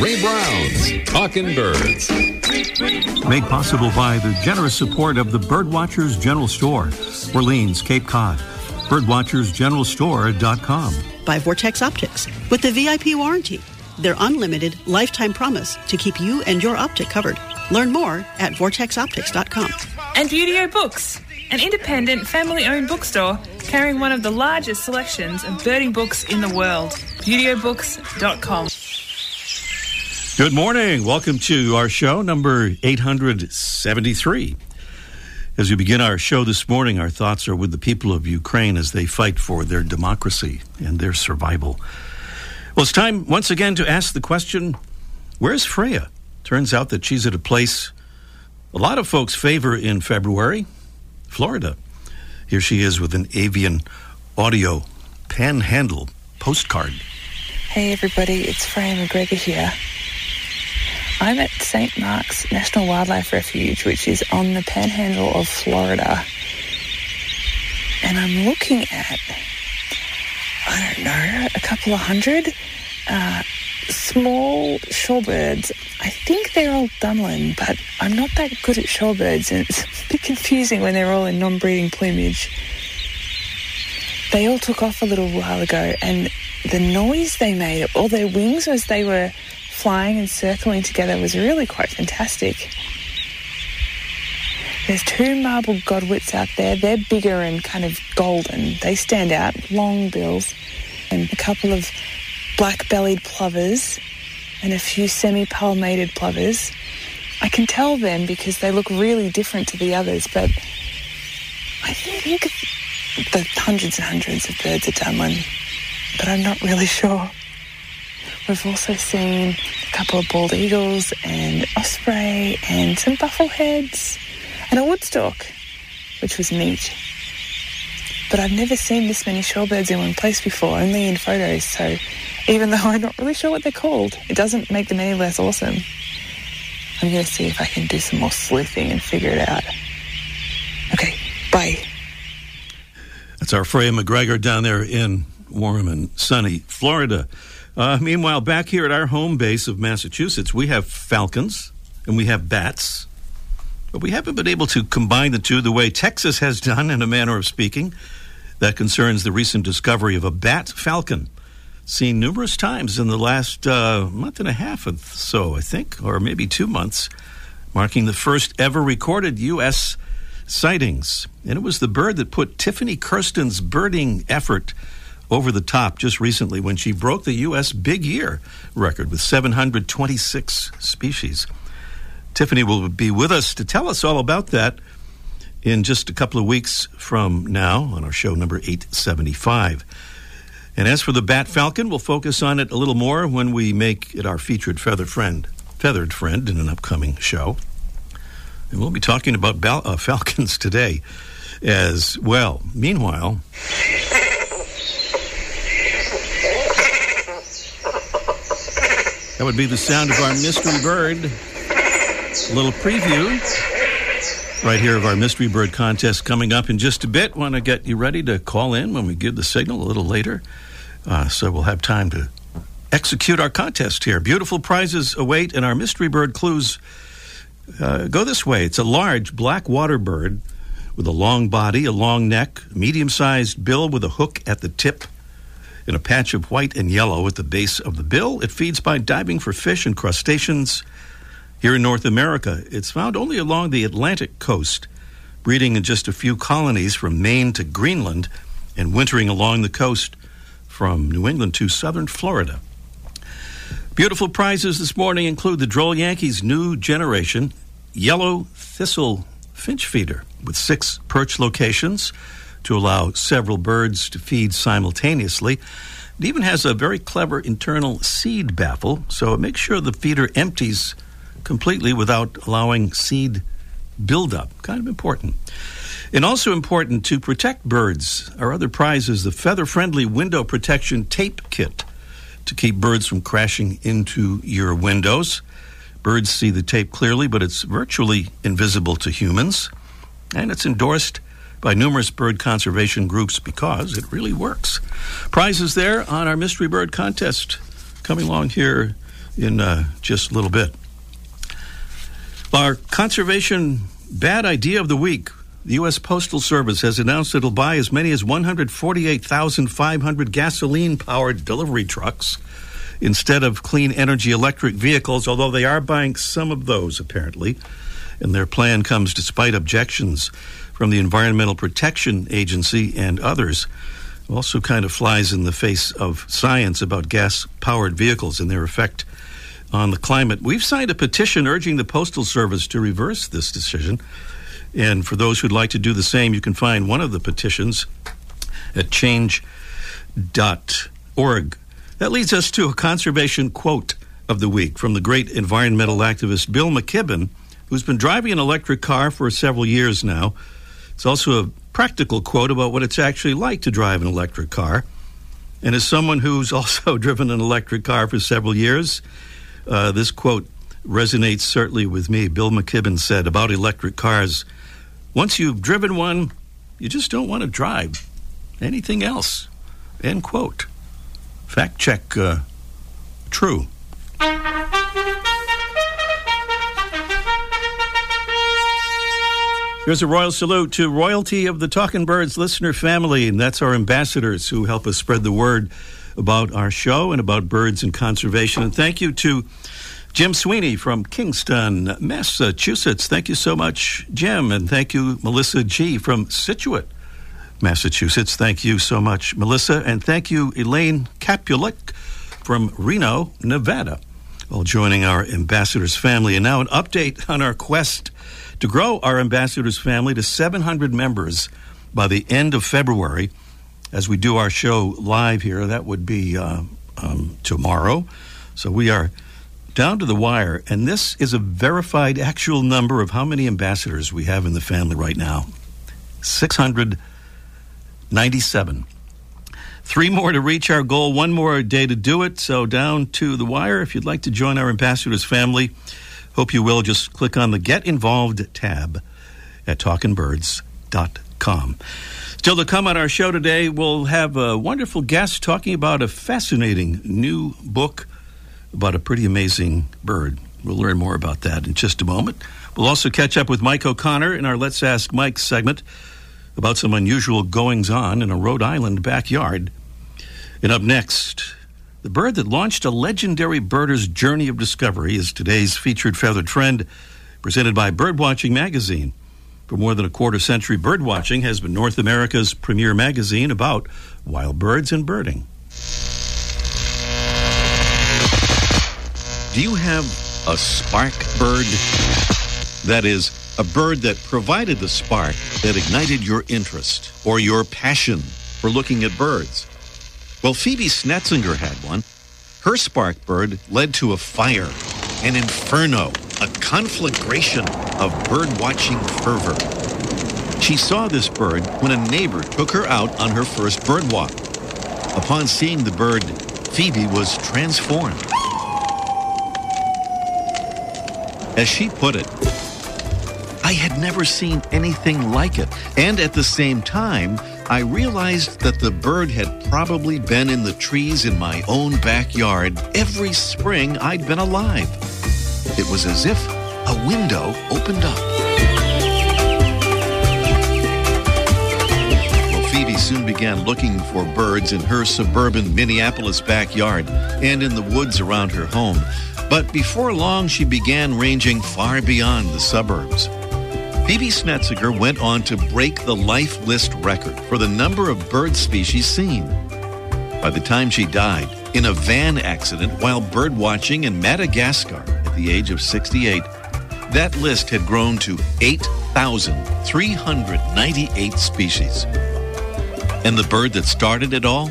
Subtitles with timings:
[0.00, 2.08] Ray Brown's Talking Birds.
[3.28, 6.90] Made possible by the generous support of the Birdwatchers General Store,
[7.34, 8.38] Orleans, Cape Cod.
[8.88, 10.94] Birdwatchersgeneralstore.com.
[11.24, 13.60] By Vortex Optics with the VIP warranty.
[13.98, 17.38] Their unlimited lifetime promise to keep you and your optic covered.
[17.72, 19.72] Learn more at vortexoptics.com.
[20.14, 21.20] And Buteo Books,
[21.50, 26.40] an independent family owned bookstore carrying one of the largest selections of birding books in
[26.40, 26.92] the world.
[27.22, 28.68] ButeoBooks.com.
[30.38, 31.04] Good morning.
[31.04, 34.56] Welcome to our show, number 873.
[35.56, 38.76] As we begin our show this morning, our thoughts are with the people of Ukraine
[38.76, 41.80] as they fight for their democracy and their survival.
[42.76, 44.76] Well, it's time once again to ask the question
[45.40, 46.08] where's Freya?
[46.44, 47.90] Turns out that she's at a place
[48.72, 50.66] a lot of folks favor in February
[51.26, 51.76] Florida.
[52.46, 53.80] Here she is with an avian
[54.36, 54.84] audio
[55.28, 56.92] panhandle postcard.
[57.70, 59.72] Hey, everybody, it's Freya McGregor here.
[61.20, 61.98] I'm at St.
[61.98, 66.22] Mark's National Wildlife Refuge, which is on the panhandle of Florida.
[68.04, 69.18] And I'm looking at,
[70.68, 72.54] I don't know, a couple of hundred
[73.10, 73.42] uh,
[73.88, 75.72] small shorebirds.
[76.00, 80.08] I think they're all Dunlin, but I'm not that good at shorebirds, and it's a
[80.12, 82.48] bit confusing when they're all in non breeding plumage.
[84.30, 86.30] They all took off a little while ago, and
[86.70, 89.32] the noise they made, all their wings as they were
[89.78, 92.68] flying and circling together was really quite fantastic.
[94.88, 96.74] There's two marble godwits out there.
[96.74, 98.74] They're bigger and kind of golden.
[98.82, 100.52] They stand out, long bills,
[101.12, 101.88] and a couple of
[102.56, 104.00] black-bellied plovers
[104.64, 106.72] and a few semi-palmated plovers.
[107.40, 110.50] I can tell them because they look really different to the others, but
[111.84, 112.50] I think
[113.32, 115.36] the hundreds and hundreds of birds are Dunlin,
[116.18, 117.30] but I'm not really sure.
[118.48, 124.18] We've also seen a couple of bald eagles and osprey and some buffleheads
[124.70, 125.46] and a wood stork,
[126.22, 126.90] which was neat.
[128.30, 131.96] But I've never seen this many shorebirds in one place before, only in photos, so
[132.48, 135.38] even though I'm not really sure what they're called, it doesn't make them any less
[135.38, 135.76] awesome.
[137.02, 139.62] I'm going to see if I can do some more sleuthing and figure it out.
[140.94, 141.14] Okay,
[141.52, 141.76] bye.
[143.38, 147.28] That's our Freya McGregor down there in warm and sunny Florida.
[147.78, 151.70] Uh, meanwhile, back here at our home base of Massachusetts, we have falcons
[152.08, 153.06] and we have bats.
[153.92, 157.02] But we haven't been able to combine the two the way Texas has done, in
[157.02, 157.94] a manner of speaking.
[158.58, 161.28] That concerns the recent discovery of a bat falcon,
[161.86, 166.02] seen numerous times in the last uh, month and a half or so, I think,
[166.02, 167.08] or maybe two months,
[167.72, 169.96] marking the first ever recorded U.S.
[170.48, 171.28] sightings.
[171.44, 174.74] And it was the bird that put Tiffany Kersten's birding effort
[175.30, 177.72] over the top just recently when she broke the U.S.
[177.72, 178.40] big year
[178.74, 181.46] record with 726 species.
[182.34, 184.78] Tiffany will be with us to tell us all about that
[185.62, 189.84] in just a couple of weeks from now on our show number 875.
[190.76, 193.72] And as for the bat falcon, we'll focus on it a little more when we
[193.72, 195.46] make it our featured feather friend,
[195.78, 197.56] feathered friend in an upcoming show.
[198.70, 201.02] And we'll be talking about bal- uh, falcons today
[201.62, 202.62] as well.
[202.74, 203.40] Meanwhile,
[209.38, 211.18] that would be the sound of our mystery bird.
[211.18, 213.38] A little preview
[214.64, 217.36] right here of our mystery bird contest coming up in just a bit.
[217.36, 220.04] Want to get you ready to call in when we give the signal a little
[220.04, 220.42] later.
[221.06, 222.28] Uh, so we'll have time to
[222.90, 224.18] execute our contest here.
[224.18, 226.78] Beautiful prizes await, and our mystery bird clues
[227.80, 228.64] uh, go this way.
[228.64, 230.40] It's a large black water bird
[230.96, 234.68] with a long body, a long neck, medium sized bill with a hook at the
[234.68, 235.04] tip,
[235.88, 238.40] and a patch of white and yellow at the base of the bill.
[238.40, 240.84] It feeds by diving for fish and crustaceans.
[241.60, 244.86] Here in North America, it's found only along the Atlantic coast,
[245.42, 248.28] breeding in just a few colonies from Maine to Greenland
[248.76, 250.14] and wintering along the coast
[250.66, 252.60] from New England to southern Florida.
[253.94, 257.52] Beautiful prizes this morning include the Droll Yankees' new generation
[257.94, 259.24] yellow thistle
[259.54, 262.12] finch feeder with six perch locations
[262.68, 265.54] to allow several birds to feed simultaneously.
[265.54, 270.28] It even has a very clever internal seed baffle, so it makes sure the feeder
[270.34, 270.94] empties
[271.44, 273.42] completely without allowing seed
[274.04, 274.50] buildup.
[274.60, 275.36] Kind of important.
[276.12, 278.30] And also important to protect birds.
[278.38, 281.84] Our other prize is the feather friendly window protection tape kit
[282.44, 285.40] to keep birds from crashing into your windows.
[286.02, 289.70] Birds see the tape clearly, but it's virtually invisible to humans.
[290.36, 291.20] And it's endorsed
[291.60, 294.80] by numerous bird conservation groups because it really works.
[295.30, 297.58] Prizes there on our Mystery Bird contest
[298.02, 298.94] coming along here
[299.36, 300.74] in uh, just a little bit.
[302.52, 305.28] Our conservation bad idea of the week.
[305.64, 305.98] The U.S.
[305.98, 312.38] Postal Service has announced it'll buy as many as 148,500 gasoline powered delivery trucks
[313.00, 317.56] instead of clean energy electric vehicles, although they are buying some of those, apparently.
[318.20, 320.32] And their plan comes despite objections
[320.78, 323.66] from the Environmental Protection Agency and others.
[324.30, 328.62] Also, kind of flies in the face of science about gas powered vehicles and their
[328.62, 329.04] effect
[329.72, 330.40] on the climate.
[330.40, 333.98] We've signed a petition urging the Postal Service to reverse this decision.
[334.72, 337.18] And for those who'd like to do the same, you can find one of the
[337.18, 337.86] petitions
[338.76, 339.42] at change.org.
[341.98, 343.94] That leads us to a conservation quote
[344.28, 347.30] of the week from the great environmental activist Bill McKibben,
[347.68, 350.34] who's been driving an electric car for several years now.
[350.98, 354.84] It's also a practical quote about what it's actually like to drive an electric car.
[355.62, 359.00] And as someone who's also driven an electric car for several years,
[359.68, 360.48] uh, this quote
[360.84, 362.26] resonates certainly with me.
[362.26, 364.44] Bill McKibben said about electric cars
[365.14, 366.32] once you've driven one,
[366.80, 368.04] you just don't want to drive
[368.60, 369.46] anything else.
[370.02, 370.66] End quote.
[371.46, 372.38] Fact check uh,
[373.30, 373.68] true.
[379.88, 383.72] Here's a royal salute to royalty of the Talking Birds listener family, and that's our
[383.72, 385.70] ambassadors who help us spread the word
[386.14, 388.62] about our show and about birds and conservation.
[388.62, 389.46] And thank you to
[390.12, 393.06] Jim Sweeney from Kingston, Massachusetts.
[393.06, 394.52] Thank you so much, Jim.
[394.52, 395.96] And thank you, Melissa G.
[395.96, 396.88] from Scituate,
[397.62, 398.36] Massachusetts.
[398.36, 399.82] Thank you so much, Melissa.
[399.86, 401.92] And thank you, Elaine Capulik
[402.44, 404.00] from Reno, Nevada,
[404.50, 406.36] all joining our ambassadors family.
[406.36, 408.10] And now an update on our quest
[408.60, 411.48] to grow our ambassadors family to 700 members
[411.94, 413.30] by the end of February
[413.92, 415.66] as we do our show live here.
[415.66, 416.62] That would be uh,
[416.96, 418.06] um, tomorrow.
[418.54, 419.10] So we are
[419.74, 424.12] down to the wire, and this is a verified actual number of how many ambassadors
[424.12, 425.46] we have in the family right now
[426.20, 428.86] 697.
[429.84, 432.38] Three more to reach our goal, one more day to do it.
[432.38, 433.80] So, down to the wire.
[433.80, 435.70] If you'd like to join our ambassadors family,
[436.38, 436.82] hope you will.
[436.82, 439.02] Just click on the Get Involved tab
[439.66, 441.76] at talkingbirds.com.
[442.36, 446.06] Still to come on our show today, we'll have a wonderful guest talking about a
[446.06, 448.06] fascinating new book
[448.72, 450.38] about a pretty amazing bird.
[450.62, 452.40] We'll learn more about that in just a moment.
[452.76, 455.82] We'll also catch up with Mike O'Connor in our Let's Ask Mike segment
[456.56, 459.72] about some unusual goings on in a Rhode Island backyard.
[460.62, 461.56] And up next,
[462.08, 466.86] the bird that launched a legendary birder's journey of discovery is today's featured feathered friend,
[467.42, 469.12] presented by Birdwatching Magazine.
[469.66, 473.88] For more than a quarter century, Birdwatching has been North America's premier magazine about
[474.24, 475.46] wild birds and birding.
[479.52, 480.06] Do you have
[480.48, 481.66] a spark bird?
[482.86, 488.20] That is, a bird that provided the spark that ignited your interest or your passion
[488.20, 489.66] for looking at birds.
[490.40, 492.04] Well, Phoebe Snetsinger had one.
[492.62, 494.70] Her spark bird led to a fire,
[495.24, 497.68] an inferno, a conflagration
[497.98, 499.56] of bird watching fervor.
[500.60, 504.30] She saw this bird when a neighbor took her out on her first bird walk.
[505.16, 506.22] Upon seeing the bird,
[506.70, 508.22] Phoebe was transformed.
[511.58, 512.28] As she put it,
[513.64, 515.68] I had never seen anything like it.
[515.96, 520.72] And at the same time, I realized that the bird had probably been in the
[520.72, 524.88] trees in my own backyard every spring I'd been alive.
[525.78, 528.16] It was as if a window opened up.
[532.52, 537.82] Well, Phoebe soon began looking for birds in her suburban Minneapolis backyard and in the
[537.82, 538.98] woods around her home.
[539.50, 543.28] But before long, she began ranging far beyond the suburbs.
[544.08, 548.56] Phoebe Snetsinger went on to break the life list record for the number of bird
[548.56, 549.46] species seen.
[550.40, 555.36] By the time she died, in a van accident while bird watching in Madagascar at
[555.36, 556.42] the age of 68,
[557.12, 562.06] that list had grown to 8,398 species.
[563.26, 564.70] And the bird that started it all?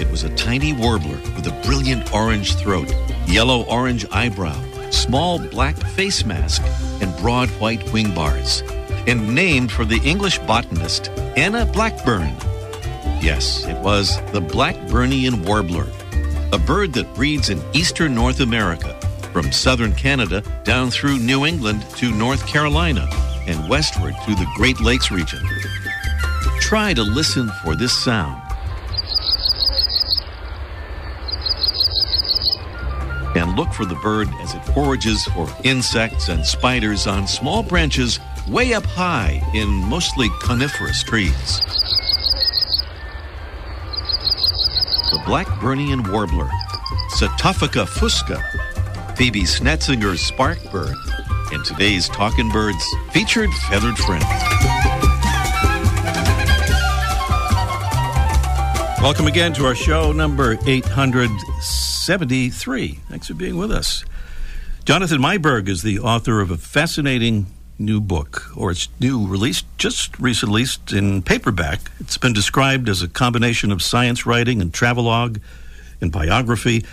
[0.00, 2.92] It was a tiny warbler with a brilliant orange throat,
[3.28, 4.60] yellow orange eyebrow,
[4.90, 6.60] small black face mask,
[7.00, 8.62] and broad white wing bars,
[9.06, 12.36] and named for the English botanist Anna Blackburne.
[13.20, 15.86] Yes, it was the Blackburnian warbler,
[16.52, 18.98] a bird that breeds in eastern North America,
[19.32, 23.08] from southern Canada down through New England to North Carolina
[23.46, 25.42] and westward through the Great Lakes region.
[26.60, 28.47] Try to listen for this sound
[33.58, 38.72] look for the bird as it forages for insects and spiders on small branches way
[38.72, 41.58] up high in mostly coniferous trees.
[45.10, 46.48] The black Burnian warbler,
[47.16, 48.40] Setophaga fusca,
[49.16, 50.94] Phoebe Snetsinger's spark bird,
[51.52, 54.47] and today's Talking Birds featured feathered friend.
[59.00, 62.88] Welcome again to our show number 873.
[63.08, 64.04] Thanks for being with us.
[64.84, 67.46] Jonathan Meiburg is the author of a fascinating
[67.78, 71.78] new book, or it's new released, just recently released in paperback.
[72.00, 75.38] It's been described as a combination of science writing and travelogue
[76.00, 76.84] and biography.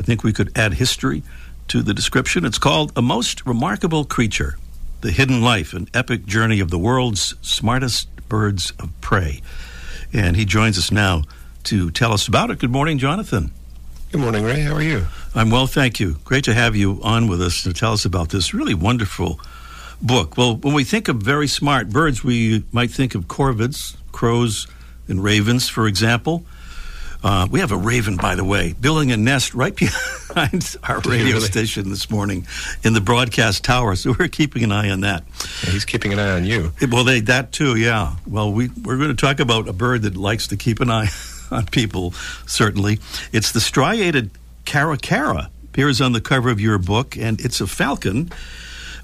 [0.00, 1.22] I think we could add history
[1.68, 2.46] to the description.
[2.46, 4.56] It's called A Most Remarkable Creature
[5.02, 9.42] The Hidden Life and Epic Journey of the World's Smartest Birds of Prey.
[10.14, 11.24] And he joins us now
[11.64, 12.58] to tell us about it.
[12.58, 13.52] Good morning, Jonathan.
[14.10, 14.60] Good morning, Ray.
[14.60, 15.06] How are you?
[15.34, 16.18] I'm well, thank you.
[16.24, 19.40] Great to have you on with us to tell us about this really wonderful
[20.02, 20.36] book.
[20.36, 24.66] Well, when we think of very smart birds, we might think of corvids, crows,
[25.08, 26.44] and ravens, for example.
[27.24, 29.74] Uh, we have a raven, by the way, building a nest right
[30.28, 31.40] behind our radio really?
[31.40, 32.46] station this morning
[32.82, 33.94] in the broadcast tower.
[33.94, 35.24] So we're keeping an eye on that.
[35.64, 36.72] Yeah, he's keeping an eye on you.
[36.90, 38.16] Well, they, that too, yeah.
[38.26, 41.08] Well, we, we're going to talk about a bird that likes to keep an eye
[41.56, 42.12] on people,
[42.46, 42.98] certainly.
[43.32, 44.30] It's the striated
[44.64, 48.30] caracara, appears on the cover of your book, and it's a falcon.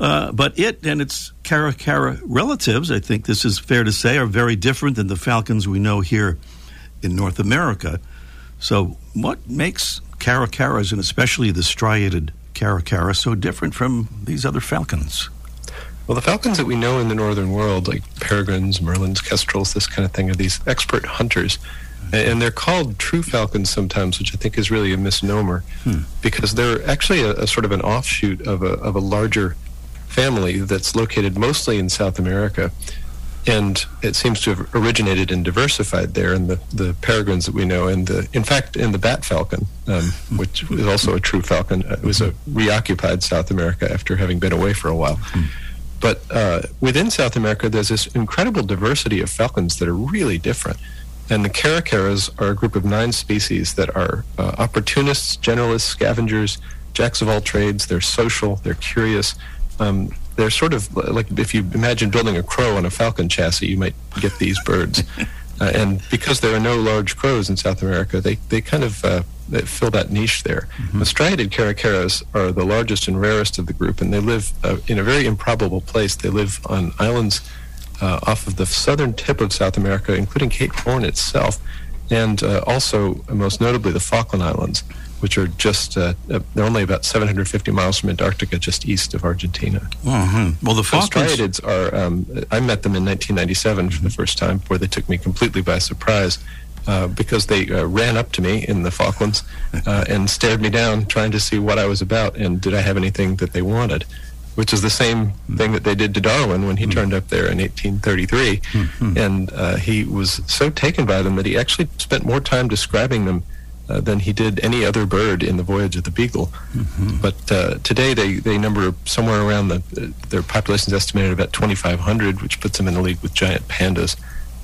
[0.01, 4.27] Uh, but it and its caracara relatives, I think this is fair to say, are
[4.27, 6.39] very different than the falcons we know here
[7.03, 8.01] in North America.
[8.61, 15.31] So, what makes caracaras, and especially the striated caracara, so different from these other falcons?
[16.07, 19.87] Well, the falcons that we know in the northern world, like peregrines, merlins, kestrels, this
[19.87, 21.59] kind of thing, are these expert hunters.
[22.13, 26.01] And they're called true falcons sometimes, which I think is really a misnomer, hmm.
[26.23, 29.57] because they're actually a, a, sort of an offshoot of a, of a larger
[30.07, 32.73] family that's located mostly in South America
[33.49, 37.65] and it seems to have originated and diversified there in the, the peregrines that we
[37.65, 40.05] know, and the in fact in the bat falcon, um,
[40.37, 41.83] which is also a true falcon.
[41.83, 45.19] It was a reoccupied South America after having been away for a while.
[46.01, 50.79] But uh, within South America, there's this incredible diversity of falcons that are really different.
[51.31, 56.59] And the caracaras are a group of nine species that are uh, opportunists, generalists, scavengers,
[56.95, 57.87] jacks of all trades.
[57.87, 59.35] They're social, they're curious.
[59.79, 63.67] Um, they're sort of like if you imagine building a crow on a falcon chassis,
[63.67, 65.03] you might get these birds.
[65.61, 69.05] uh, and because there are no large crows in South America, they, they kind of
[69.05, 70.69] uh, they fill that niche there.
[70.77, 70.99] Mm-hmm.
[71.01, 74.77] The striated caracaras are the largest and rarest of the group, and they live uh,
[74.87, 76.15] in a very improbable place.
[76.15, 77.41] They live on islands
[78.01, 81.59] uh, off of the southern tip of South America, including Cape Horn itself,
[82.11, 84.83] and uh, also, most notably, the Falkland Islands
[85.21, 89.25] which are just uh, uh, they're only about 750 miles from Antarctica, just east of
[89.25, 89.81] Argentina.
[90.05, 90.65] Mm-hmm.
[90.65, 91.95] Well, the Falklands are.
[91.95, 95.63] Um, I met them in 1997 for the first time, where they took me completely
[95.63, 96.39] by surprise.
[96.87, 99.43] Uh, because they uh, ran up to me in the Falklands
[99.85, 102.81] uh, and stared me down, trying to see what I was about and did I
[102.81, 104.07] have anything that they wanted,
[104.59, 106.91] which is the same thing that they did to Darwin when he mm-hmm.
[106.91, 108.57] turned up there in 1833.
[108.57, 109.17] Mm-hmm.
[109.17, 113.25] And uh, he was so taken by them that he actually spent more time describing
[113.25, 113.45] them
[113.89, 116.47] uh, than he did any other bird in the voyage of the Beagle.
[116.75, 117.21] Mm-hmm.
[117.23, 121.35] But uh, today they, they number somewhere around the uh, their population is estimated at
[121.35, 124.17] about 2,500, which puts them in the league with giant pandas.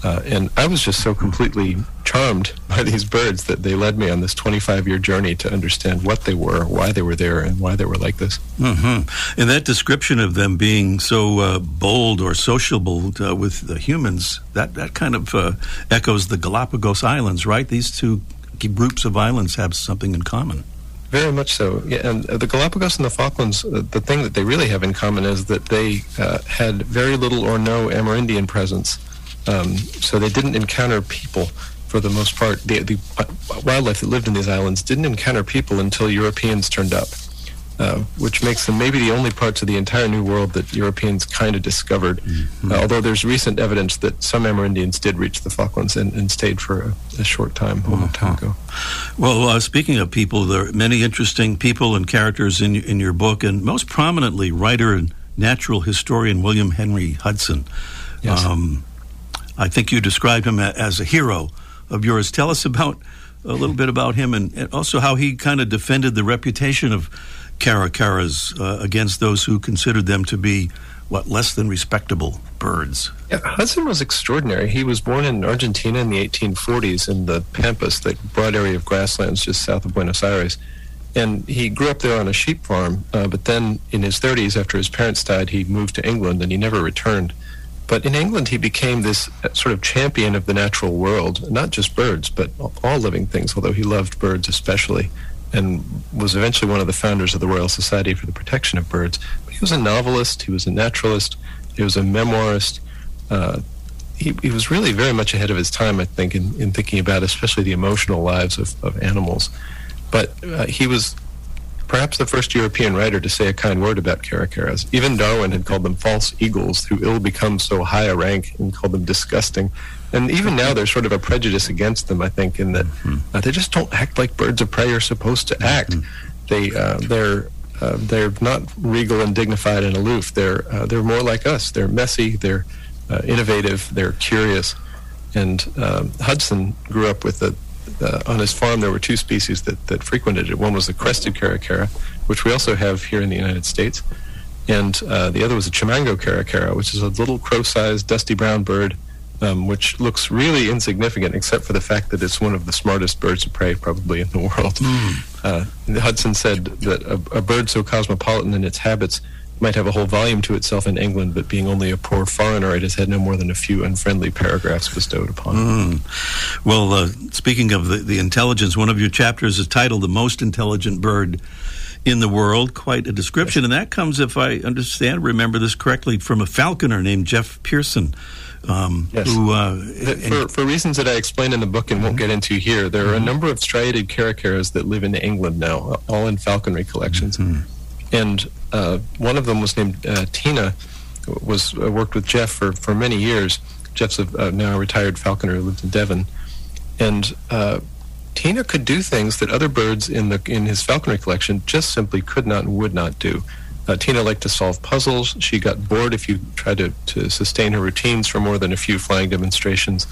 [0.04, 4.10] Uh, and I was just so completely charmed by these birds that they led me
[4.10, 7.58] on this 25 year journey to understand what they were, why they were there, and
[7.58, 8.38] why they were like this.
[8.58, 9.40] Mm-hmm.
[9.40, 14.40] And that description of them being so uh, bold or sociable uh, with the humans,
[14.52, 15.52] that, that kind of uh,
[15.90, 17.66] echoes the Galapagos Islands, right?
[17.66, 18.20] These two
[18.74, 20.64] groups of islands have something in common.
[21.08, 21.82] Very much so.
[21.86, 24.92] Yeah, and the Galapagos and the Falklands, uh, the thing that they really have in
[24.92, 28.98] common is that they uh, had very little or no Amerindian presence.
[29.46, 31.46] Um, so they didn't encounter people
[31.88, 32.62] for the most part.
[32.62, 32.98] The, the
[33.64, 37.08] wildlife that lived in these islands didn't encounter people until Europeans turned up.
[37.76, 41.24] Uh, which makes them maybe the only parts of the entire New World that Europeans
[41.24, 42.20] kind of discovered.
[42.20, 42.70] Mm-hmm.
[42.70, 46.60] Uh, although there's recent evidence that some Amerindians did reach the Falklands and, and stayed
[46.60, 48.54] for a, a, short time, a long time ago.
[49.18, 53.12] Well, uh, speaking of people, there are many interesting people and characters in in your
[53.12, 57.64] book, and most prominently, writer and natural historian William Henry Hudson.
[58.22, 58.44] Yes.
[58.44, 58.84] Um,
[59.56, 61.50] I think you described him as a hero
[61.90, 62.30] of yours.
[62.30, 62.98] Tell us about
[63.44, 66.92] a little bit about him and, and also how he kind of defended the reputation
[66.92, 67.10] of
[67.58, 70.70] caracaras uh, against those who considered them to be
[71.08, 73.12] what less than respectable birds.
[73.30, 74.68] Yeah, Hudson was extraordinary.
[74.68, 78.84] He was born in Argentina in the 1840s in the Pampas, the broad area of
[78.84, 80.56] grasslands just south of Buenos Aires.
[81.14, 83.04] and he grew up there on a sheep farm.
[83.12, 86.50] Uh, but then, in his 30s, after his parents died, he moved to England, and
[86.50, 87.32] he never returned.
[87.86, 91.70] But in England, he became this uh, sort of champion of the natural world, not
[91.70, 92.50] just birds, but
[92.82, 93.56] all living things.
[93.56, 95.10] Although he loved birds especially,
[95.52, 98.88] and was eventually one of the founders of the Royal Society for the Protection of
[98.88, 99.18] Birds.
[99.44, 100.42] But he was a novelist.
[100.42, 101.36] He was a naturalist.
[101.76, 102.80] He was a memoirist.
[103.30, 103.60] Uh,
[104.16, 106.98] he, he was really very much ahead of his time, I think, in, in thinking
[106.98, 109.50] about especially the emotional lives of, of animals.
[110.10, 111.14] But uh, he was
[111.88, 114.86] perhaps the first European writer to say a kind word about caracaras.
[114.92, 118.74] Even Darwin had called them false eagles who ill become so high a rank and
[118.74, 119.70] called them disgusting.
[120.12, 123.36] And even now, there's sort of a prejudice against them, I think, in that mm-hmm.
[123.36, 125.90] uh, they just don't act like birds of prey are supposed to act.
[125.90, 126.46] Mm-hmm.
[126.48, 127.48] They, uh, they're,
[127.80, 130.32] uh, they're not regal and dignified and aloof.
[130.32, 131.72] They're, uh, they're more like us.
[131.72, 132.36] They're messy.
[132.36, 132.64] They're
[133.10, 133.92] uh, innovative.
[133.92, 134.76] They're curious.
[135.34, 137.56] And um, Hudson grew up with the,
[138.00, 140.58] uh, on his farm, there were two species that, that frequented it.
[140.58, 141.88] One was the crested caracara,
[142.26, 144.02] which we also have here in the United States,
[144.68, 148.62] and uh, the other was a chimango caracara, which is a little crow-sized, dusty brown
[148.62, 148.96] bird,
[149.40, 153.20] um, which looks really insignificant, except for the fact that it's one of the smartest
[153.20, 154.76] birds of prey probably in the world.
[154.76, 155.24] Mm.
[155.44, 159.20] Uh, Hudson said that a, a bird so cosmopolitan in its habits
[159.60, 162.74] might have a whole volume to itself in England, but being only a poor foreigner,
[162.74, 165.58] it has had no more than a few unfriendly paragraphs bestowed upon it.
[165.58, 166.64] Mm.
[166.64, 170.42] Well, uh, speaking of the, the intelligence, one of your chapters is titled The Most
[170.42, 171.40] Intelligent Bird
[172.04, 172.74] in the World.
[172.74, 173.62] Quite a description.
[173.62, 173.64] Yes.
[173.64, 178.14] And that comes, if I understand, remember this correctly, from a falconer named Jeff Pearson.
[178.68, 179.26] Um, yes.
[179.28, 182.54] Who, uh, for, for, reasons that I explain in the book and won't get into
[182.54, 183.26] here, there are a mm-hmm.
[183.26, 187.36] number of striated caracaras that live in England now, all in falconry collections.
[187.36, 187.73] Mm-hmm
[188.14, 190.74] and uh, one of them was named uh, Tina.
[191.42, 193.58] Was uh, worked with Jeff for, for many years.
[193.94, 196.26] Jeff's a now retired falconer who lives in Devon,
[196.98, 197.80] and uh,
[198.34, 202.20] Tina could do things that other birds in the in his falconry collection just simply
[202.20, 203.42] could not and would not do.
[203.88, 205.36] Uh, Tina liked to solve puzzles.
[205.40, 208.76] She got bored if you tried to, to sustain her routines for more than a
[208.76, 210.06] few flying demonstrations.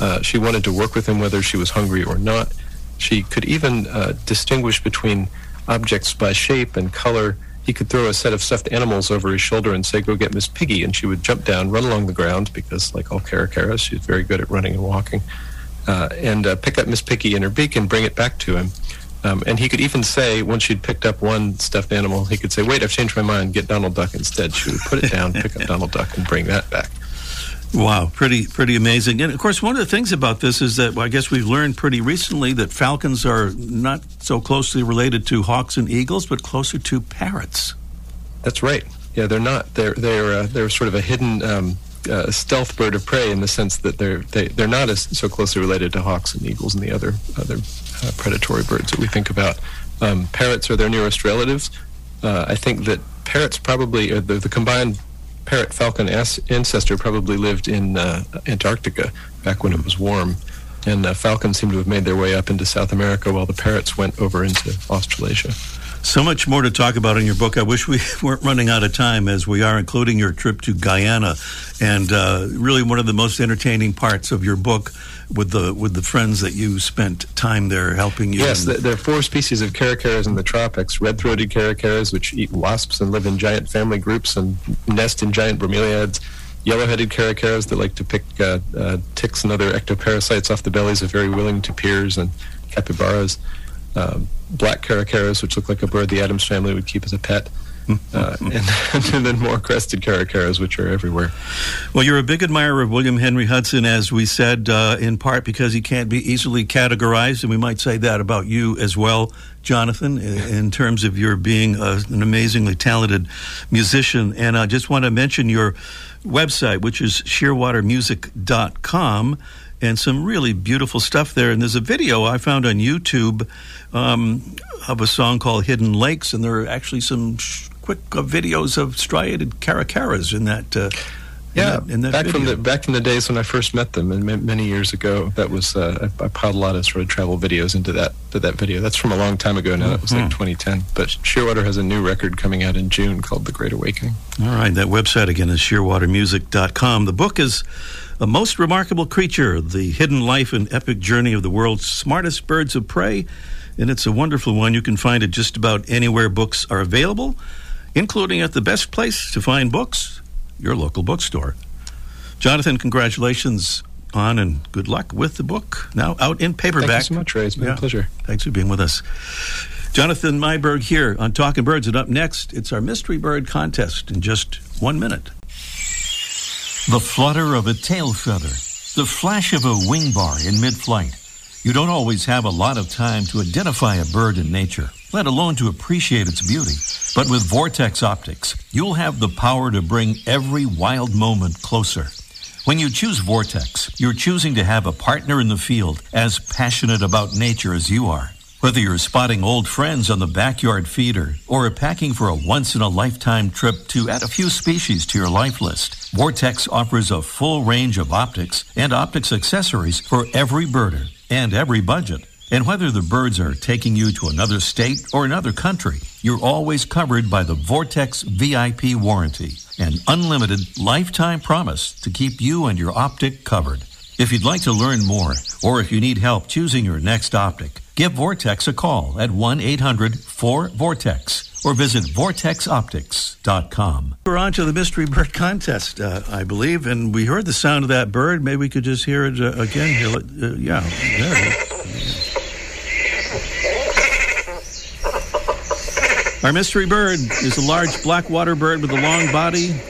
[0.00, 2.52] Uh, she wanted to work with him whether she was hungry or not.
[2.98, 3.86] She could even
[4.26, 5.28] distinguish between
[5.68, 7.36] objects by shape and color.
[7.64, 10.34] He could throw a set of stuffed animals over his shoulder and say, Go get
[10.34, 10.82] Miss Piggy.
[10.82, 14.24] And she would jump down, run along the ground, because, like all caracaras, she's very
[14.24, 15.22] good at running and walking,
[15.86, 18.56] uh, and uh, pick up Miss Piggy in her beak and bring it back to
[18.56, 18.68] him.
[19.24, 22.52] Um, and he could even say, once she'd picked up one stuffed animal, he could
[22.52, 24.52] say, Wait, I've changed my mind, get Donald Duck instead.
[24.52, 26.90] She would put it down, pick up Donald Duck, and bring that back.
[27.74, 29.22] Wow, pretty pretty amazing.
[29.22, 31.46] And of course, one of the things about this is that well, I guess we've
[31.46, 36.42] learned pretty recently that falcons are not so closely related to hawks and eagles, but
[36.42, 37.74] closer to parrots.
[38.42, 38.84] That's right.
[39.14, 39.74] Yeah, they're not.
[39.74, 41.78] They're they're uh, they're sort of a hidden um,
[42.10, 45.28] uh, stealth bird of prey in the sense that they're they, they're not as so
[45.28, 47.56] closely related to hawks and eagles and the other other
[48.04, 49.58] uh, predatory birds that we think about.
[50.02, 51.70] Um, parrots are their nearest relatives.
[52.22, 55.00] Uh, I think that parrots probably the, the combined
[55.44, 59.12] parrot falcon ancestor probably lived in uh, Antarctica
[59.44, 60.36] back when it was warm.
[60.84, 63.52] And uh, falcons seem to have made their way up into South America while the
[63.52, 65.52] parrots went over into Australasia.
[66.02, 67.56] So much more to talk about in your book.
[67.56, 70.74] I wish we weren't running out of time as we are including your trip to
[70.74, 71.36] Guyana.
[71.80, 74.92] And uh, really, one of the most entertaining parts of your book
[75.32, 78.40] with the with the friends that you spent time there helping you.
[78.40, 83.00] Yes, there are four species of caracaras in the tropics: red-throated caracaras, which eat wasps
[83.00, 86.20] and live in giant family groups and nest in giant bromeliads.
[86.64, 91.02] Yellow-headed caracaras that like to pick uh, uh, ticks and other ectoparasites off the bellies
[91.02, 92.30] of very willing tapirs and
[92.70, 93.38] capybaras.
[93.94, 97.18] Um, black caracaras, which look like a bird the Addams family would keep as a
[97.18, 97.48] pet
[98.14, 98.52] uh, and,
[99.14, 101.32] and, then more crested caracaras, which are everywhere.
[101.94, 105.44] Well, you're a big admirer of William Henry Hudson, as we said, uh, in part
[105.44, 109.32] because he can't be easily categorized, and we might say that about you as well,
[109.62, 113.28] Jonathan, in terms of your being a, an amazingly talented
[113.70, 114.34] musician.
[114.36, 115.74] And I just want to mention your
[116.24, 119.38] website, which is shearwatermusic.com
[119.82, 121.50] and some really beautiful stuff there.
[121.50, 123.46] And there's a video I found on YouTube
[123.92, 124.56] um,
[124.88, 128.78] of a song called Hidden Lakes, and there are actually some sh- quick uh, videos
[128.78, 130.76] of striated caracaras in that.
[130.76, 130.90] Uh,
[131.54, 132.32] yeah, in that, in that back video.
[132.32, 135.28] from the back in the days when I first met them, and many years ago,
[135.30, 138.14] that was uh, I, I, piled a lot of sort of travel videos into that
[138.30, 138.80] to that video.
[138.80, 139.90] That's from a long time ago now.
[139.90, 140.44] That was like mm-hmm.
[140.44, 140.84] 2010.
[140.94, 144.14] But Shearwater has a new record coming out in June called The Great Awakening.
[144.40, 147.04] All right, that website again is shearwatermusic.com.
[147.04, 147.64] The book is
[148.22, 152.74] a most remarkable creature: the hidden life and epic journey of the world's smartest birds
[152.74, 153.26] of prey.
[153.76, 154.74] And it's a wonderful one.
[154.74, 157.36] You can find it just about anywhere books are available
[157.94, 160.20] including at the best place to find books,
[160.58, 161.54] your local bookstore.
[162.38, 163.82] Jonathan, congratulations
[164.14, 166.88] on and good luck with the book now out in paperback.
[166.88, 167.46] Thank you so much, Ray.
[167.46, 167.74] It's been yeah.
[167.74, 168.08] a pleasure.
[168.24, 169.02] Thanks for being with us.
[169.92, 174.20] Jonathan Meiburg here on Talking Birds, and up next, it's our Mystery Bird contest in
[174.20, 175.30] just one minute.
[176.90, 181.14] The flutter of a tail feather, the flash of a wing bar in mid flight.
[181.62, 185.28] You don't always have a lot of time to identify a bird in nature, let
[185.28, 186.74] alone to appreciate its beauty.
[187.14, 192.08] But with Vortex Optics, you'll have the power to bring every wild moment closer.
[192.64, 197.00] When you choose Vortex, you're choosing to have a partner in the field as passionate
[197.00, 198.32] about nature as you are.
[198.62, 202.80] Whether you're spotting old friends on the backyard feeder or packing for a once in
[202.80, 207.22] a lifetime trip to add a few species to your life list, Vortex offers a
[207.22, 212.24] full range of optics and optics accessories for every birder and every budget.
[212.52, 216.84] And whether the birds are taking you to another state or another country, you're always
[216.84, 222.96] covered by the Vortex VIP warranty, an unlimited lifetime promise to keep you and your
[222.96, 223.82] optic covered.
[224.20, 225.32] If you'd like to learn more,
[225.64, 229.60] or if you need help choosing your next optic, give Vortex a call at 1
[229.60, 234.16] 800 4 Vortex or visit vortexoptics.com.
[234.26, 237.84] We're on to the Mystery Bird Contest, uh, I believe, and we heard the sound
[237.84, 238.42] of that bird.
[238.42, 239.94] Maybe we could just hear it uh, again.
[239.94, 240.08] Here.
[240.08, 242.36] Uh, yeah, there it is.
[246.44, 249.80] Our mystery bird is a large black water bird with a long body,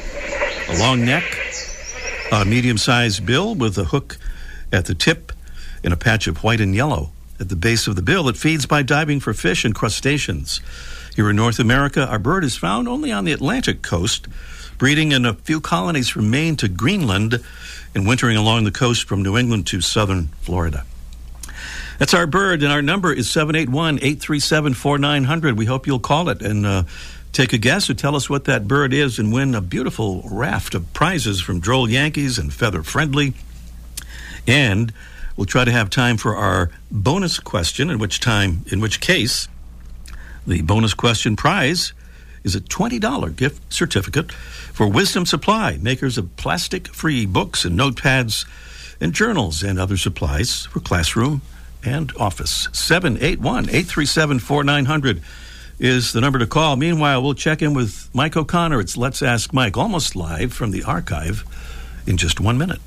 [0.69, 1.25] a long neck,
[2.31, 4.19] a medium sized bill with a hook
[4.71, 5.33] at the tip,
[5.83, 8.29] and a patch of white and yellow at the base of the bill.
[8.29, 10.61] It feeds by diving for fish and crustaceans.
[11.15, 14.29] Here in North America, our bird is found only on the Atlantic coast,
[14.79, 17.43] breeding in a few colonies from Maine to Greenland
[17.95, 20.85] and wintering along the coast from New England to southern Florida.
[21.99, 25.59] That's our bird, and our number is 781 837 4900.
[25.59, 26.83] We hope you'll call it and uh,
[27.33, 30.75] take a guess or tell us what that bird is and win a beautiful raft
[30.75, 33.35] of prizes from Droll Yankees and Feather Friendly.
[34.47, 34.93] And
[35.37, 39.49] we'll try to have time for our bonus question, in which time, in which case,
[40.47, 41.93] the bonus question prize
[42.45, 48.45] is a $20 gift certificate for Wisdom Supply, makers of plastic free books and notepads
[49.01, 51.43] and journals and other supplies for classroom
[51.85, 52.69] and office.
[52.73, 55.23] 781 837 4900
[55.79, 56.77] is the number to call.
[56.77, 58.81] Meanwhile, we'll check in with Mike O'Connor.
[58.81, 61.45] It's Let's Ask Mike, almost live from the archive
[62.07, 62.81] in just one minute.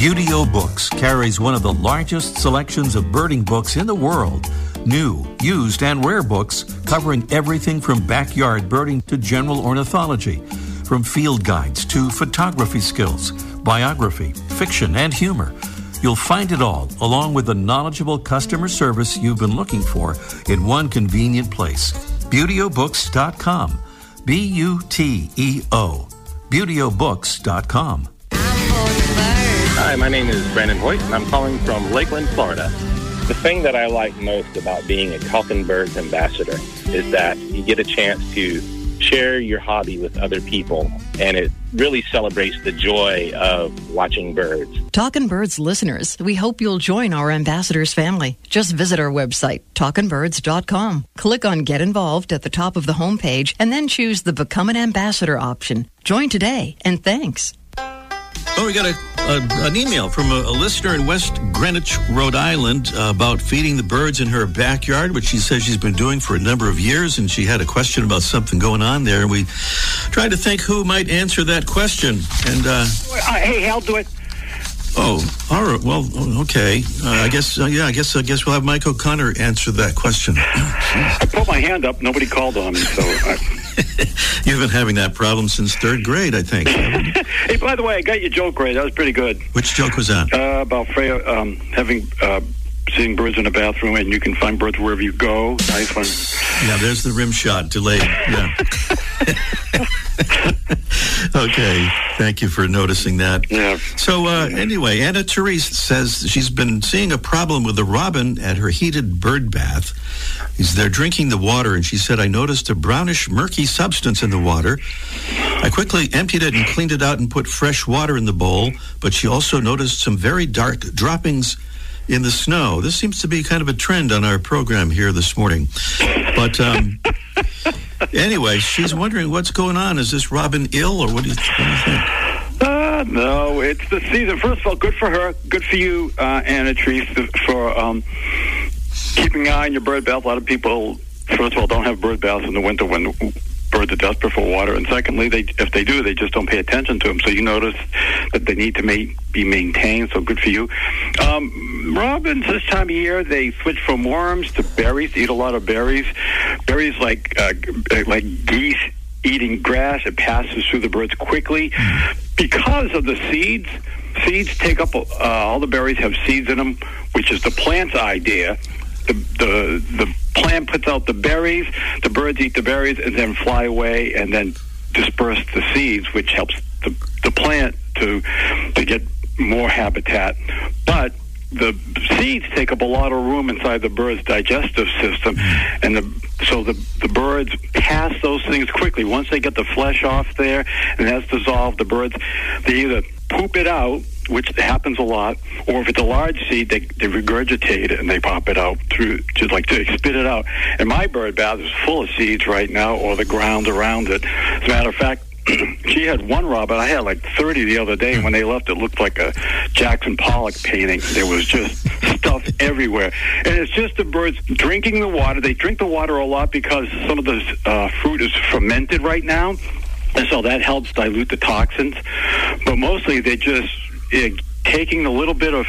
[0.00, 4.50] Buteo Books carries one of the largest selections of birding books in the world.
[4.86, 10.36] New, used, and rare books covering everything from backyard birding to general ornithology,
[10.86, 15.54] from field guides to photography skills, biography, fiction, and humor.
[16.00, 20.16] You'll find it all, along with the knowledgeable customer service you've been looking for,
[20.48, 21.92] in one convenient place.
[22.30, 23.78] ButeoBooks.com.
[24.24, 26.08] B U T E O.
[26.48, 28.19] ButeoBooks.com.
[29.82, 32.68] Hi, my name is Brandon Hoyt, and I'm calling from Lakeland, Florida.
[33.26, 36.58] The thing that I like most about being a Talking Birds ambassador
[36.90, 38.60] is that you get a chance to
[39.00, 44.70] share your hobby with other people, and it really celebrates the joy of watching birds.
[44.92, 48.36] Talkin' Birds listeners, we hope you'll join our ambassadors family.
[48.50, 51.06] Just visit our website, talkinbirds.com.
[51.16, 54.68] Click on Get Involved at the top of the homepage and then choose the Become
[54.68, 55.88] an Ambassador option.
[56.04, 57.54] Join today, and thanks.
[58.62, 62.34] Oh, we got a, a, an email from a, a, listener in West Greenwich, Rhode
[62.34, 66.20] Island, uh, about feeding the birds in her backyard, which she says she's been doing
[66.20, 69.22] for a number of years, and she had a question about something going on there.
[69.22, 69.44] And we
[70.12, 72.20] tried to think who might answer that question.
[72.46, 74.06] And uh, uh, hey, I'll do it.
[74.94, 75.82] Oh, all right.
[75.82, 76.06] Well,
[76.42, 76.82] okay.
[77.02, 77.58] Uh, I guess.
[77.58, 77.86] Uh, yeah.
[77.86, 78.14] I guess.
[78.14, 80.34] I guess we'll have Mike O'Connor answer that question.
[80.36, 82.02] I put my hand up.
[82.02, 83.00] Nobody called on me, so.
[83.02, 83.59] I...
[84.44, 86.68] You've been having that problem since third grade, I think.
[87.48, 88.74] hey, by the way, I got your joke right.
[88.74, 89.40] That was pretty good.
[89.52, 90.32] Which joke was that?
[90.32, 92.40] Uh, about Freya um, having uh,
[93.00, 95.52] seeing birds in a bathroom, and you can find birds wherever you go.
[95.70, 96.04] Nice one.
[96.68, 98.02] Yeah, there's the rim shot delayed.
[98.02, 98.54] Yeah.
[101.34, 103.50] okay, thank you for noticing that.
[103.50, 103.78] Yeah.
[103.96, 108.58] So uh, anyway, Anna Therese says she's been seeing a problem with the robin at
[108.58, 109.96] her heated bird bath.
[110.58, 114.28] He's there drinking the water, and she said, "I noticed a brownish, murky substance in
[114.28, 114.78] the water.
[115.62, 118.72] I quickly emptied it and cleaned it out and put fresh water in the bowl.
[119.00, 121.56] But she also noticed some very dark droppings."
[122.10, 122.80] In the snow.
[122.80, 125.68] This seems to be kind of a trend on our program here this morning.
[126.34, 126.98] But um,
[128.12, 129.98] anyway, she's wondering what's going on.
[129.98, 132.62] Is this Robin ill, or what do you, what do you think?
[132.62, 134.38] Uh, no, it's the season.
[134.38, 135.34] First of all, good for her.
[135.48, 138.02] Good for you, uh, Anna Treese, for um,
[139.14, 140.24] keeping an eye on your bird bath.
[140.24, 140.96] A lot of people,
[141.36, 143.14] first of all, don't have bird baths in the winter when
[143.70, 146.58] birds are desperate for water, and secondly, they if they do, they just don't pay
[146.58, 147.20] attention to them.
[147.20, 147.76] So you notice
[148.32, 150.10] but they need to ma- be maintained.
[150.12, 150.68] So good for you.
[151.20, 155.16] Um, robins this time of year they switch from worms to berries.
[155.16, 156.06] Eat a lot of berries.
[156.66, 157.52] Berries like uh,
[158.06, 158.78] like geese
[159.24, 160.02] eating grass.
[160.06, 161.72] It passes through the birds quickly
[162.36, 163.68] because of the seeds.
[164.24, 166.78] Seeds take up uh, all the berries have seeds in them,
[167.12, 168.58] which is the plant's idea.
[169.06, 171.66] The, the the plant puts out the berries,
[172.02, 174.54] the birds eat the berries, and then fly away, and then
[174.92, 178.20] disperse the seeds, which helps the the plant to
[178.74, 179.02] to get
[179.38, 180.36] more habitat.
[180.86, 181.14] But
[181.52, 181.76] the
[182.16, 185.84] seeds take up a lot of room inside the bird's digestive system, hmm.
[185.84, 189.04] and the so the the birds pass those things quickly.
[189.04, 190.64] Once they get the flesh off there
[190.98, 192.14] and that's dissolved, the birds
[192.66, 196.70] they either poop it out, which happens a lot, or if it's a large seed,
[196.70, 200.26] they, they regurgitate it and they pop it out through, to like to spit it
[200.26, 200.46] out.
[200.78, 204.24] And my bird bath is full of seeds right now, or the ground around it.
[204.24, 205.24] As a matter of fact,
[205.86, 206.76] she had one robin.
[206.76, 208.22] I had like 30 the other day.
[208.22, 209.32] When they left, it looked like a
[209.72, 211.00] Jackson Pollock painting.
[211.12, 211.88] There was just
[212.18, 213.12] stuff everywhere.
[213.44, 215.40] And it's just the birds drinking the water.
[215.40, 219.24] They drink the water a lot because some of the uh, fruit is fermented right
[219.24, 219.54] now.
[220.14, 221.94] And so that helps dilute the toxins.
[222.64, 223.70] But mostly they just
[224.12, 224.28] uh,
[224.64, 225.66] taking the little bit of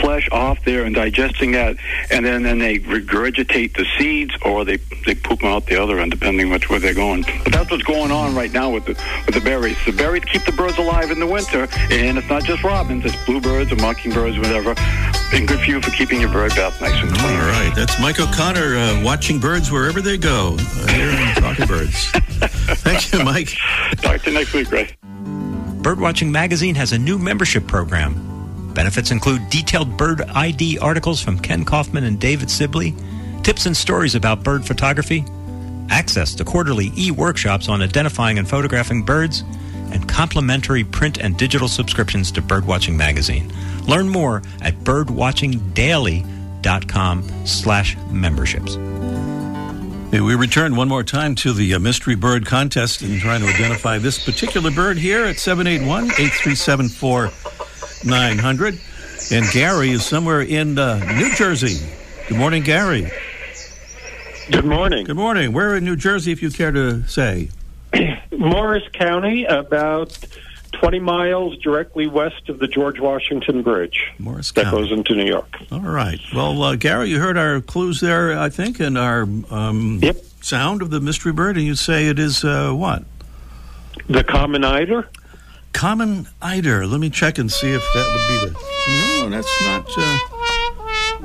[0.00, 1.76] flesh off there and digesting that,
[2.10, 5.98] and then, then they regurgitate the seeds or they, they poop them out the other
[5.98, 7.24] end, depending which way they're going.
[7.44, 8.92] But that's what's going on right now with the
[9.26, 9.76] with the berries.
[9.84, 13.16] The berries keep the birds alive in the winter, and it's not just robins; it's
[13.24, 14.74] bluebirds or mockingbirds, whatever.
[15.32, 17.40] And good for you for keeping your bird bath nice and clean.
[17.40, 21.66] All right, that's Mike O'Connor uh, watching birds wherever they go uh, here in Talking
[21.66, 22.10] Birds.
[22.82, 23.50] Thank you, Mike.
[23.96, 24.96] Talk to you next week, Ray.
[25.86, 28.72] Birdwatching Magazine has a new membership program.
[28.74, 32.92] Benefits include detailed bird ID articles from Kenn Kaufman and David Sibley,
[33.44, 35.24] tips and stories about bird photography,
[35.88, 39.44] access to quarterly e workshops on identifying and photographing birds,
[39.92, 43.52] and complimentary print and digital subscriptions to Birdwatching Magazine.
[43.86, 48.76] Learn more at birdwatchingdaily.com slash memberships.
[50.12, 53.98] We return one more time to the uh, mystery bird contest and trying to identify
[53.98, 58.80] this particular bird here at 781 837 4900.
[59.32, 61.84] And Gary is somewhere in uh, New Jersey.
[62.28, 63.10] Good morning, Gary.
[64.50, 65.04] Good morning.
[65.04, 65.52] Good morning.
[65.52, 67.50] Where in New Jersey, if you care to say?
[68.30, 70.18] Morris County, about
[70.80, 74.12] 20 miles directly west of the George Washington Bridge.
[74.18, 75.48] Morris that goes into New York.
[75.72, 76.20] All right.
[76.34, 80.16] Well, uh, Gary, you heard our clues there, I think, and our um, Yep.
[80.42, 83.04] sound of the mystery bird, and you say it is uh, what?
[84.08, 85.08] The common eider?
[85.72, 86.86] Common eider.
[86.86, 89.20] Let me check and see if that would be the.
[89.22, 89.86] No, that's not.
[89.96, 90.18] Uh,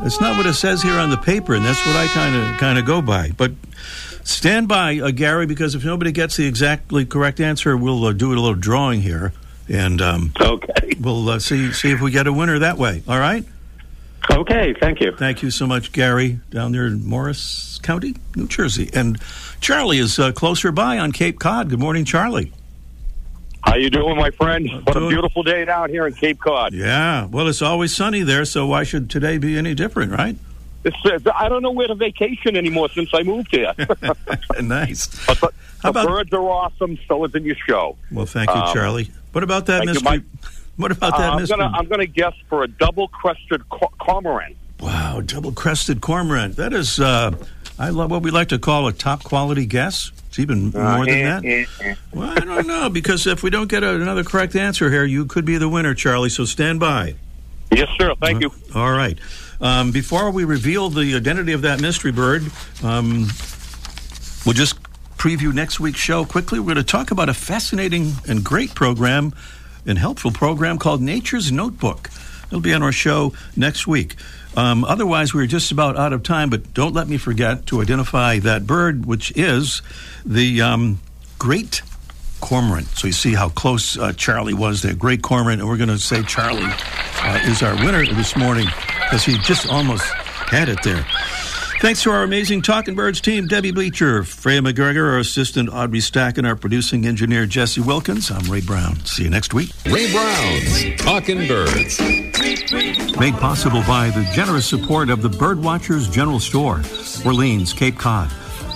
[0.03, 2.57] that's not what it says here on the paper, and that's what I kind of
[2.59, 3.31] kind of go by.
[3.37, 3.51] But
[4.23, 8.29] stand by, uh, Gary, because if nobody gets the exactly correct answer, we'll uh, do
[8.29, 9.31] a little drawing here,
[9.71, 13.01] and um, okay, we'll uh, see see if we get a winner that way.
[13.07, 13.45] All right.
[14.29, 15.13] Okay, thank you.
[15.17, 18.89] Thank you so much, Gary, down there in Morris County, New Jersey.
[18.93, 19.19] And
[19.61, 21.69] Charlie is uh, closer by on Cape Cod.
[21.69, 22.51] Good morning, Charlie.
[23.63, 24.69] How you doing, my friend?
[24.85, 26.73] What a beautiful day down here in Cape Cod.
[26.73, 30.35] Yeah, well, it's always sunny there, so why should today be any different, right?
[30.83, 30.97] It's,
[31.35, 33.73] I don't know where to vacation anymore since I moved here.
[34.61, 35.07] nice.
[35.27, 35.51] But the,
[35.83, 36.97] the about- birds are awesome.
[37.07, 37.97] So isn't your show.
[38.11, 39.11] Well, thank you, Um, Charlie.
[39.31, 40.23] What about that thank mystery?
[40.77, 41.57] What about that Uh, I'm mystery?
[41.57, 44.55] gonna I'm gonna guess for a double crested co- cormorant.
[44.79, 46.55] Wow, double crested cormorant.
[46.55, 47.31] That is, uh,
[47.77, 50.11] I love what we like to call a top quality guess.
[50.29, 51.45] It's even Uh, more than eh, that.
[51.45, 51.95] eh, eh.
[52.13, 55.25] Well, I don't know because if we don't get a, another correct answer here, you
[55.25, 56.29] could be the winner, Charlie.
[56.29, 57.15] So stand by.
[57.69, 58.15] Yes, sir.
[58.19, 58.51] Thank you.
[58.73, 59.19] All right.
[59.59, 62.43] Um, before we reveal the identity of that mystery bird,
[62.81, 63.27] um,
[64.45, 64.75] we'll just
[65.21, 66.59] preview next week's show quickly.
[66.59, 69.35] We're going to talk about a fascinating and great program
[69.85, 72.09] and helpful program called Nature's Notebook.
[72.47, 74.15] It'll be on our show next week.
[74.57, 78.39] Um, otherwise, we're just about out of time, but don't let me forget to identify
[78.39, 79.83] that bird, which is
[80.25, 80.99] the um,
[81.37, 81.83] great
[82.39, 82.87] cormorant.
[82.87, 84.95] So you see how close uh, Charlie was there.
[84.95, 85.61] Great cormorant.
[85.61, 88.65] And we're going to say Charlie uh, is our winner this morning
[89.03, 90.05] because he just almost
[90.49, 91.05] had it there.
[91.81, 96.37] Thanks to our amazing Talking Birds team, Debbie Bleacher, Freya McGregor, our assistant Audrey Stack,
[96.37, 98.29] and our producing engineer Jesse Wilkins.
[98.29, 99.03] I'm Ray Brown.
[99.03, 99.71] See you next week.
[99.87, 101.99] Ray Brown's Talking Birds.
[103.19, 106.83] Made possible by the generous support of the Birdwatchers General Store,
[107.25, 108.29] Orleans, Cape Cod.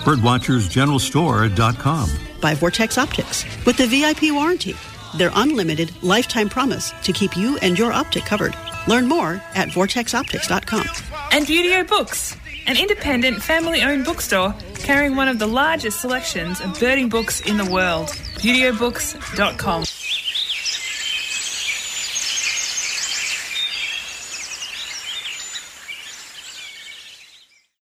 [0.04, 2.10] Birdwatchersgeneralstore.com.
[2.42, 4.74] by Vortex Optics with the VIP warranty.
[5.20, 8.56] Their unlimited lifetime promise to keep you and your optic covered.
[8.88, 10.88] Learn more at vortexoptics.com.
[11.32, 12.36] And Buteo Books,
[12.68, 17.58] an independent family owned bookstore carrying one of the largest selections of birding books in
[17.58, 18.08] the world.
[18.40, 19.84] ButeoBooks.com.